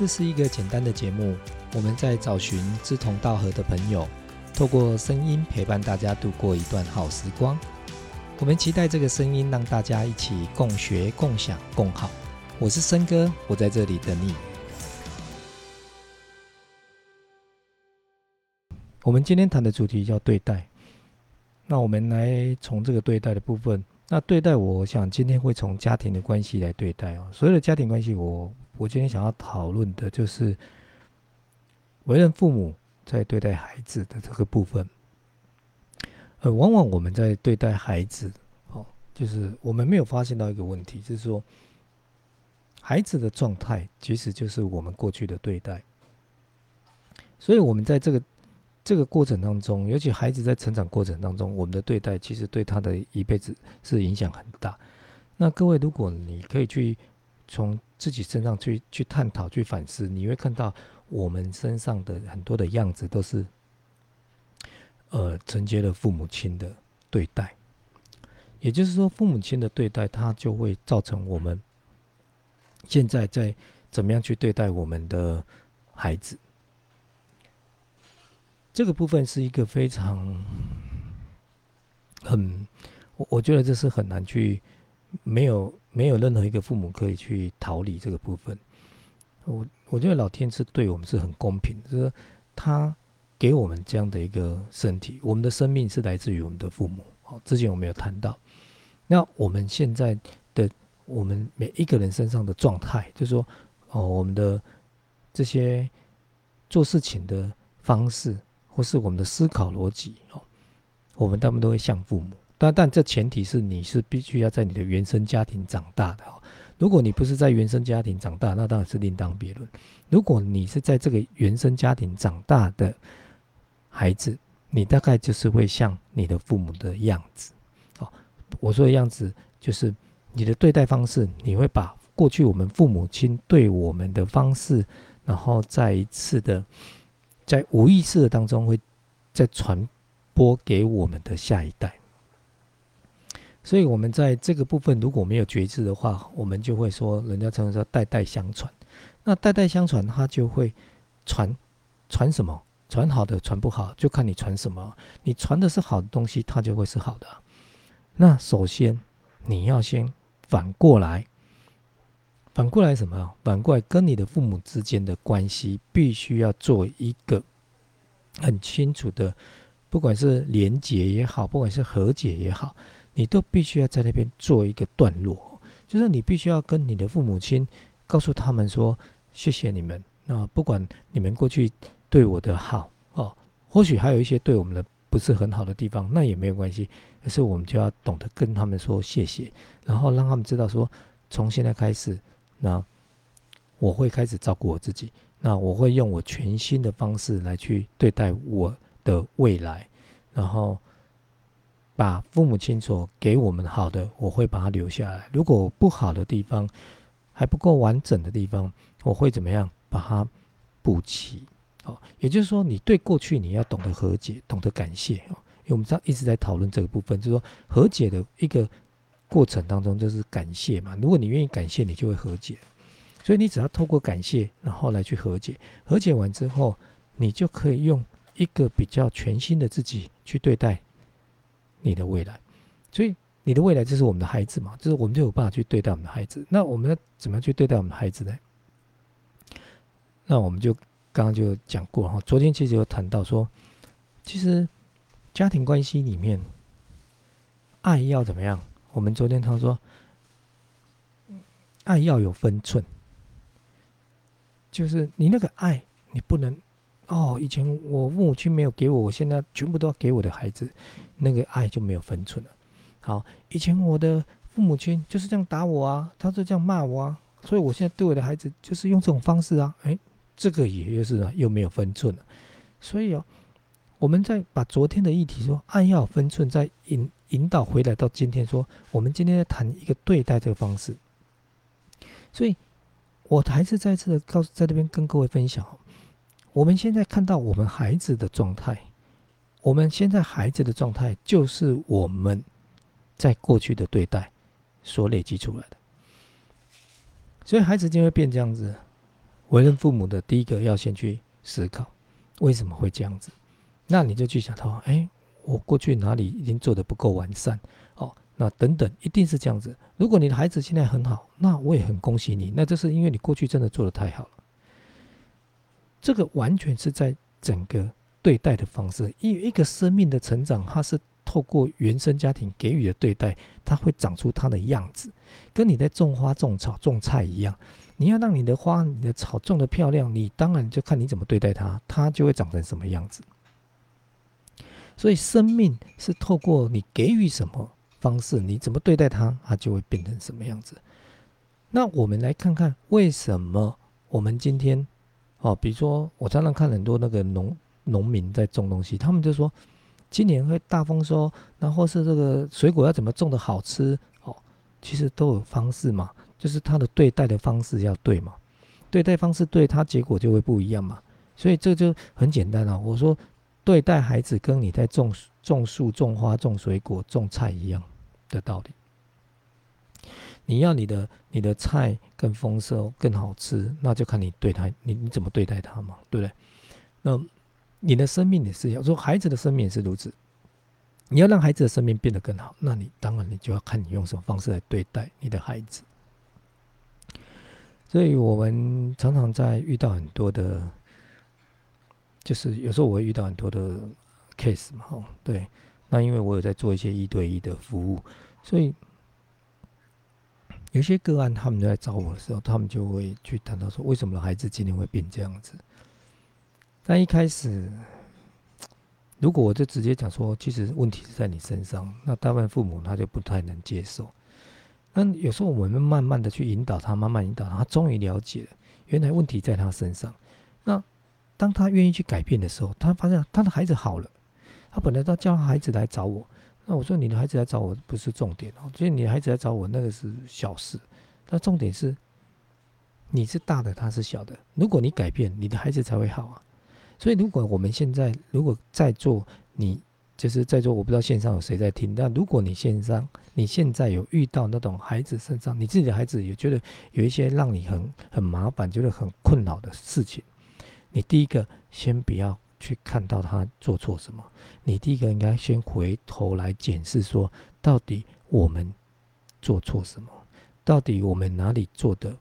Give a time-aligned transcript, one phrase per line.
[0.00, 1.36] 这是一个简单的节目，
[1.74, 4.08] 我们在找寻志同道合的朋友，
[4.54, 7.58] 透过声音陪伴大家度过一段好时光。
[8.38, 12.10] 我们期待这个声音让大家一起共学、共享、共好。
[12.58, 14.34] 我是森哥，我在这里等你。
[19.02, 20.66] 我们今天谈的主题叫对待。
[21.66, 27.28] 那我们来从这个对待的部分，那对待，我想今天会从家庭的关系来对待哦。
[27.30, 30.56] 所有的家庭关系，我我今天想要讨论的就是
[32.04, 34.88] 为人父母在对待孩子的这个部分。
[36.40, 38.32] 呃，往往我们在对待孩子，
[38.72, 41.44] 哦，就是我们没有发现到一个问题，就是说
[42.80, 45.82] 孩子的状态其实就是我们过去的对待，
[47.38, 48.22] 所以我们在这个。
[48.82, 54.76] 这个过程当中，尤其孩子在成长过程当中，我们的对待其实对他的一辈子是影响很大。
[55.36, 56.96] 那各位，如果你可以去
[57.50, 60.72] 从自己身上去去探讨、去反思，你会看到
[61.08, 63.44] 我们身上的很多的样子都是，
[65.08, 66.72] 呃，承接了父母亲的
[67.10, 67.52] 对待。
[68.60, 71.60] 也就是说，父母亲的对待，它就会造成我们
[72.86, 73.52] 现在在
[73.90, 75.44] 怎么样去对待我们的
[75.92, 76.38] 孩子。
[78.72, 80.44] 这个部分是一个非常
[82.22, 82.64] 很，
[83.16, 84.62] 我我觉得这是很难去，
[85.22, 88.58] 没有没有任何一个父母可以去逃离这个部分。
[89.44, 92.12] 我我觉得老天是对我们是很公平，就是
[92.54, 92.94] 他
[93.38, 97.04] 给我们这样的一个身体，我们的生命是来自于我们的父母。
[97.24, 98.38] 哦，之前我们有谈到，
[99.06, 100.18] 那我们现在
[100.54, 100.68] 的
[101.06, 103.46] 我们每一个人身上的状态，就是说，
[103.90, 104.60] 哦，我们的
[105.32, 105.88] 这些
[106.68, 107.52] 做事情的
[107.82, 108.36] 方式。
[108.72, 110.40] 或是我们的思考逻辑哦，
[111.16, 112.30] 我们大部分都会像父母，
[112.60, 116.36] 但但这前提是你是必须要在你的原生家庭长大的哦。
[116.76, 119.66] 如果你不是在原生家庭长大，那当然是另当别论。
[120.10, 122.94] 如果你是在这个原生家庭长大的
[123.88, 124.36] 孩子，
[124.68, 127.52] 你大概就是会像你的父母的样子
[127.98, 128.06] 哦。
[128.60, 129.94] 我说的样子就是
[130.34, 134.84] 你的对待方式，你会把过去我们父母亲对我们的方式，
[135.24, 136.62] 然后再一次的。
[137.46, 138.78] 在无意识的当中，会
[139.32, 139.88] 再传
[140.34, 141.92] 播给我们的下一代。
[143.62, 148.72] 所以，我们在这个部分如果没有觉知的话，我们就会说，人家常常说代代相传。
[149.22, 150.72] 那代代相传，它就会
[151.26, 151.54] 传
[152.08, 152.62] 传什么？
[152.88, 154.96] 传好的，传不好，就看你传什么。
[155.22, 157.26] 你传的是好的东西，它就会是好的。
[158.16, 158.98] 那首先，
[159.44, 160.12] 你要先
[160.48, 161.24] 反过来。
[162.52, 163.32] 反过来什么？
[163.44, 167.40] 反过来跟你的父母之间的关系，必须要做一个
[168.40, 169.32] 很清楚的，
[169.88, 172.74] 不管是连结也好，不管是和解也好，
[173.20, 175.60] 你都必须要在那边做一个段落。
[175.86, 177.68] 就是你必须要跟你的父母亲
[178.06, 178.98] 告诉他们说
[179.34, 180.02] ：“谢谢你们。
[180.24, 181.70] 那不管你们过去
[182.08, 183.36] 对我的好哦，
[183.68, 186.88] 或许还有一些对我们的不是很好的地方，那也没有关系。
[187.22, 189.52] 可是我们就要懂得跟他们说谢谢，
[189.84, 190.90] 然后让他们知道说，
[191.28, 192.18] 从现在开始。”
[192.58, 192.82] 那
[193.78, 199.86] 我会开始照顾我自己，那我会用我全新的方式来去对待我的未来，
[200.32, 200.78] 然后
[202.00, 205.28] 把父母亲所给我们好的，我会把它留下来。
[205.34, 206.66] 如果不好的地方
[207.30, 208.72] 还不够完整的地方，
[209.02, 210.26] 我会怎么样把它
[210.80, 211.44] 补齐？
[211.84, 215.36] 哦，也就是说，你对过去你要懂得和解，懂得感谢哦。
[215.64, 218.66] 因为我们样一直在讨论这个部分，就是说和解的一个。
[219.28, 222.58] 过程当中就是感谢嘛，如果你愿意感谢，你就会和解。
[223.22, 225.54] 所以你只要透过感谢，然后来去和解。
[225.84, 226.76] 和解完之后，
[227.14, 230.80] 你就可以用一个比较全新的自己去对待
[231.80, 232.38] 你的未来。
[232.92, 236.44] 所以你的未来就是我们的孩子嘛，就是我们就有办法去对待我们的孩子。
[236.48, 238.38] 那我们要怎么样去对待我们的孩子呢？
[240.26, 240.72] 那我们就
[241.12, 243.48] 刚刚就讲过哈，昨天其实有谈到说，
[244.22, 244.68] 其实
[245.34, 246.40] 家庭关系里面
[247.82, 248.60] 爱要怎么样？
[248.92, 249.78] 我们昨天他说，
[251.84, 252.84] 爱要有分寸，
[254.70, 255.82] 就是你那个爱，
[256.12, 256.56] 你不能
[257.10, 257.38] 哦。
[257.40, 260.68] 以前我父母亲没有给我，我现在全部都要给我的孩子，
[261.16, 262.50] 那个爱就没有分寸了。
[263.00, 264.24] 好，以前我的
[264.54, 269.74] 父母亲就是这样打我啊，他就这样骂我啊，所以我现在对我的孩子就是用这种方式啊。
[269.82, 269.98] 哎，
[270.36, 272.22] 这个也就是又没有分寸了。
[272.80, 273.24] 所以哦，
[273.98, 277.10] 我们在把昨天的议题说爱要分寸，再引。
[277.30, 280.96] 引导回来到今天，说我们今天在谈一个对待这个方式，
[282.32, 282.56] 所以
[283.28, 285.64] 我还是再次的告诉，在这边跟各位分享，
[286.52, 288.78] 我们现在看到我们孩子的状态，
[289.62, 292.42] 我们现在孩子的状态就是我们
[293.16, 294.30] 在过去的对待
[294.82, 295.76] 所累积出来的，
[297.44, 298.74] 所以孩子就会变这样子。
[299.50, 301.84] 为人父母的第一个要先去思考
[302.38, 303.30] 为什么会这样子，
[303.86, 305.08] 那你就去想到，哎，
[305.44, 307.58] 我过去哪里已经做的不够完善，
[307.96, 309.76] 哦，那等等，一定是这样子。
[309.96, 314.30] 如果你的孩子现在很好，那我也很恭喜你，那这是因为你过去真的做的太好了。
[316.00, 317.90] 这个完全是在整个
[318.22, 325.12] 对待的方式，因为一个生命的成长，它是透过原生家庭给予的对待，它会长出它的样子，
[325.52, 327.54] 跟你在种花、种草、种菜一样。
[327.96, 333.22] 你要让你的花、你的草种的漂亮，你当然就看你怎么对待它，它就会长成什么样子。
[334.96, 337.70] 所以，生命是透过你给予什么
[338.00, 340.76] 方式，你怎么对待它，它就会变成什么样子。
[341.70, 344.86] 那我们来看看，为什么我们今天，
[345.40, 349.50] 哦，比如说我常常看很多那个农农民在种东西，他们就说
[350.10, 354.36] 今年会大丰收，然后是这个水果要怎么种的好吃，哦，
[354.82, 356.10] 其实都有方式嘛。
[356.38, 358.34] 就是他的对待的方式要对嘛，
[358.90, 360.98] 对待方式对，他结果就会不一样嘛。
[361.36, 362.78] 所以这就很简单啊。
[362.78, 363.14] 我说，
[363.62, 367.82] 对待孩子跟你在种种树、种花、种水果、种菜一样
[368.30, 368.70] 的道理。
[370.46, 376.30] 你要你的你的菜更丰收、更好吃，那就看你对他，你你怎么对待他嘛，对不对？
[377.00, 377.18] 那
[377.78, 380.12] 你的生命也是要说，孩子的生命也是如此。
[381.08, 385.82] 你要让孩子的生命变得更好，那你当然你就要看你用什么方式来对待你的孩子。
[387.88, 390.70] 所以我们常常在遇到很多的，
[392.22, 393.80] 就是有时候我会遇到很多的
[394.36, 394.84] case 嘛，
[395.24, 395.46] 对，
[395.88, 397.98] 那因为我有在做一些一对一的服务，
[398.42, 398.74] 所以
[400.72, 405.52] 有些个案他们在找我的时候，他们就会去谈到说，为什么孩子今天会变这样子？
[406.84, 407.70] 但一开始，
[409.18, 414.08] 如果我就直接讲说，其实问题是在你身上，那大部分父母他就不太能接受。
[414.92, 418.48] 那有时候我们慢慢的去引导他，慢慢引导他，他终于了解了，
[418.86, 420.12] 原来问题在他身上。
[420.64, 420.82] 那
[421.36, 424.10] 当他愿意去改变的时候，他发现他的孩子好了。
[424.72, 426.24] 他本来都叫孩子来找我，
[426.70, 430.78] 那我说你的孩子来找我不是重点哦，就是你的孩子来找我那个是小事。
[431.28, 431.96] 那重点是
[433.10, 434.38] 你是大的，他是小的。
[434.54, 436.40] 如果你改变，你的孩子才会好啊。
[436.96, 439.82] 所以如果我们现在如果在做你。
[440.20, 441.94] 就是在座，我不知道线上有谁在听。
[441.94, 446.60] 但如果你线上，你现在有遇到那种孩子身上，你自己的孩子也觉得
[446.92, 450.22] 有一些让你很很麻烦、觉得很困扰的事情，
[450.90, 454.22] 你第一个先不要去看到他做错什么，
[454.62, 458.72] 你第一个应该先回头来检视，说到底我们
[459.42, 460.08] 做错什么，
[460.62, 462.16] 到底我们哪里做的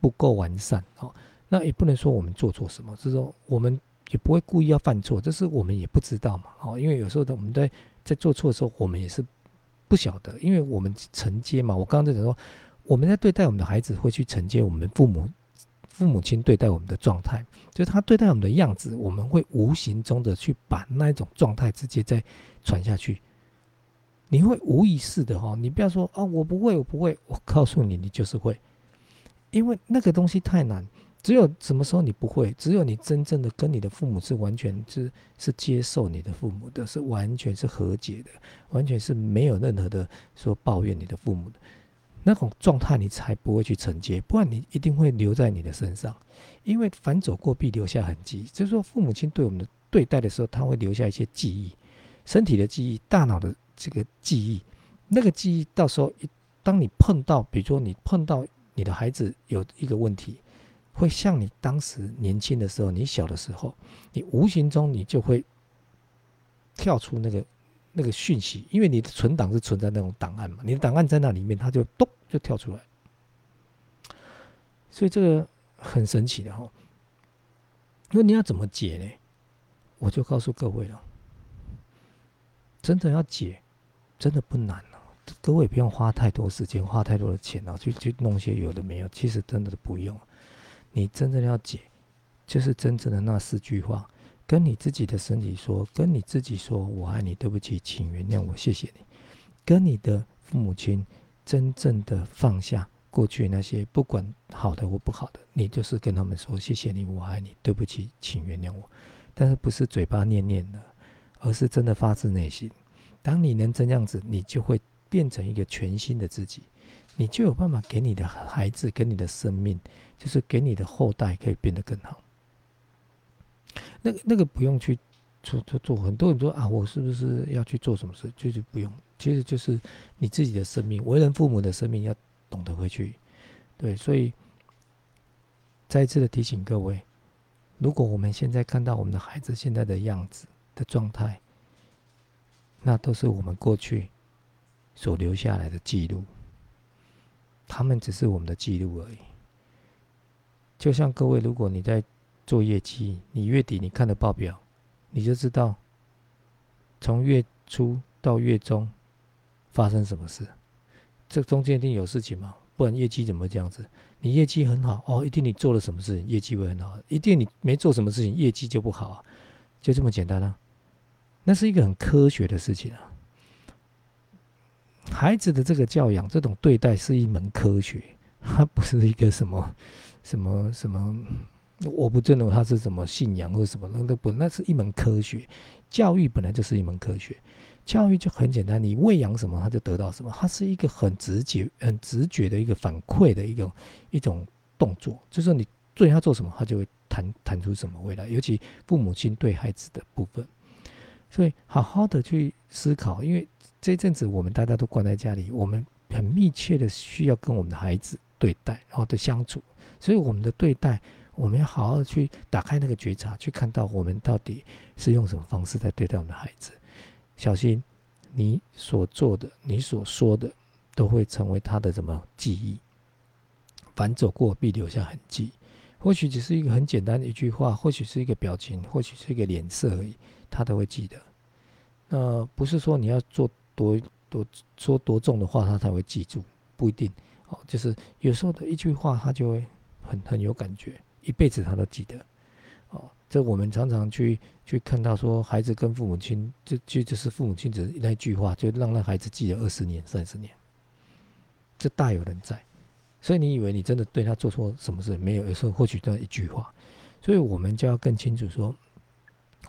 [0.00, 1.14] 不够完善哦？
[1.48, 3.80] 那也不能说我们做错什么，是说我们。
[4.10, 6.44] 也不会故意要犯错，这是我们也不知道嘛。
[6.60, 7.68] 哦，因为有时候的我们在
[8.04, 9.24] 在做错的时候，我们也是
[9.88, 11.74] 不晓得，因为我们承接嘛。
[11.74, 12.36] 我刚刚在讲说，
[12.82, 15.26] 我们在对待我们的孩子，会去承接我们父母
[15.94, 22.22] 父母亲对待我们的状态，就是他对待我们的样子，我们会无形中的去把那一种状态直接再
[22.64, 23.20] 传下去。
[24.28, 28.58] 你会无意识的哈，你不要说啊，我不会，我不会，我告诉你，你就是会，
[29.52, 30.84] 因为那个东西太难。
[31.22, 32.52] 只有什么时候你不会？
[32.58, 38.30] 只有你真正的跟你的父母是完全是是接受你的父母的，是完全是和解的，
[38.70, 41.58] 完全是没有任何的说抱怨你的父母的
[42.24, 46.12] 那种状态，你才不会去承接，不然你一定会留在你的身上。
[46.64, 51.70] 因为反走过必留下痕迹，就是说父母亲对我们的对待的时候，他会留下一些记忆，
[52.24, 54.60] 身体的记忆，大脑的这个记忆，
[55.06, 56.28] 那个记忆到时候一
[56.62, 58.44] 当你碰到，比如说你碰到
[58.74, 60.38] 你的孩子有一个问题。
[60.96, 63.74] 会像你当时年轻的时候，你小的时候，
[64.12, 65.44] 你无形中你就会
[66.76, 67.44] 跳出那个
[67.96, 72.80] 那个讯息，因为你的存档是存在那种档案嘛，你的档案在那里面，它就咚就跳出来。
[74.90, 76.68] 所以这个很神奇的哈。
[78.10, 79.10] 那你要怎么解呢？
[79.98, 81.00] 我就告诉各位了，
[82.82, 83.60] 真的要解，
[84.18, 85.00] 真的不难了。
[85.40, 90.20] 各位不用花太多时间，花太多的钱啊，去去弄些有的没有，其实真的都不用。
[90.92, 91.80] 你真正要解，
[92.46, 94.06] 就是真正的那四句话，
[94.46, 99.04] 跟你自己的身体说，跟你自己说“我爱你”，对不起，请原谅我，谢谢你。
[99.64, 101.06] 跟你的父母亲
[101.44, 108.90] 真正的放下过去那些不管好的或不好的，你就是跟他们说“谢谢你，我爱你”，对不起，请原谅我。
[109.32, 110.80] 但是不是嘴巴念念的，
[111.38, 112.70] 而是真的发自内心。
[113.22, 116.64] 当你能这样子，你就会变成一个全新的自己。
[117.16, 119.80] 你就有办法给你的孩子跟你的生命，
[120.18, 122.20] 就是给你的后代可以变得更好。
[124.04, 124.98] 那个那个不用去
[125.42, 128.30] 做做做，很多人说啊，我是不是要去做什么事？
[128.36, 129.80] 就是不用，其实就是
[130.18, 132.14] 你自己的生命，为人父母的生命要
[132.50, 133.14] 懂得回去。
[133.78, 134.30] 对，所以
[135.88, 137.00] 再次的提醒各位，
[137.78, 141.40] 如果我们现在看到我们的孩子现在的样子的状态，
[142.82, 144.10] 那都是我们过去
[144.94, 146.22] 所留下来的记录，
[147.66, 149.16] 他们只是我们的记录而已。
[150.78, 152.04] 就像各位，如果你在
[152.46, 154.58] 做业绩，你月底你看的报表，
[155.10, 155.74] 你就知道
[157.00, 158.88] 从月初到月中
[159.72, 160.46] 发生什么事，
[161.28, 162.54] 这中间一定有事情嘛？
[162.76, 163.84] 不然业绩怎么这样子？
[164.20, 169.24] 你业绩很好哦，一定你做了什么事情，业绩会很好；一定你没做什么事情，业绩就不好啊，
[169.80, 170.58] 就这么简单啊。
[171.44, 173.12] 那是一个很科学的事情啊。
[175.10, 178.02] 孩子的这个教养，这种对待是一门科学，
[178.40, 179.74] 它不是一个什么
[180.22, 181.16] 什么什么。
[181.90, 185.46] 我不认为他是什么信仰或什么，那都不，那是一门科学。
[185.90, 187.36] 教育本来就是一门科学，
[187.84, 190.32] 教育就很简单，你喂养什么，他就得到什么。
[190.34, 193.72] 它是一个很直接、很直觉的一个反馈的一种
[194.10, 194.44] 一种
[194.76, 195.64] 动作，就是你
[195.94, 198.26] 对他做什么，他就会弹弹出什么未来。
[198.26, 200.44] 尤其父母亲对孩子的部分，
[201.30, 203.46] 所以好好的去思考，因为
[203.80, 209.62] 这阵子我们大家都关在家里，我们很密切的需要跟我们的孩子对待，然后的相处，
[210.00, 211.00] 所以我们的对待。
[211.36, 214.64] 我们要好好去打开那个觉察，去看到我们到底
[214.96, 216.72] 是用什么方式在对待我们的孩子。
[217.36, 217.82] 小心，
[218.32, 220.50] 你所做的、你所说的，
[220.94, 222.78] 都会成为他的什么记忆？
[223.96, 225.50] 凡走过，必留下痕迹。
[225.98, 230.14] 或许只是一个很简单的一句话，或许是一个表情，或许是一个脸色而已，
[230.50, 231.16] 他都会记得。
[232.08, 233.98] 那不是说你要做多
[234.28, 236.44] 多说多重的话，他才会记住，
[236.76, 237.10] 不一定。
[237.48, 239.66] 哦，就是有时候的一句话，他就会
[240.02, 241.00] 很很有感觉。
[241.24, 242.16] 一辈子他都记得，
[242.90, 250.52] 哦，这我们常常去去看到说，孩子跟父母亲，就就就是父母亲的那一句话，就让那孩子记得二十年、三十年，
[251.78, 252.60] 这大有人在。
[253.20, 255.46] 所以你以为你真的对他做错什么事没有？
[255.46, 256.72] 有时候或许那一句话，
[257.22, 258.74] 所以我们就要更清楚说，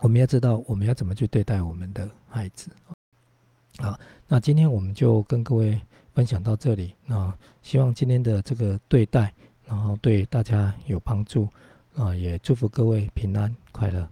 [0.00, 2.70] 我们要知道我们要怎么去对待我们的孩子。
[3.78, 3.98] 好，
[4.28, 5.80] 那今天我们就跟各位
[6.12, 6.94] 分享到这里。
[7.06, 7.32] 那
[7.62, 9.32] 希望今天的这个对待。
[9.66, 11.48] 然后对大家有帮助，
[11.96, 14.08] 啊，也祝福各位平安快乐。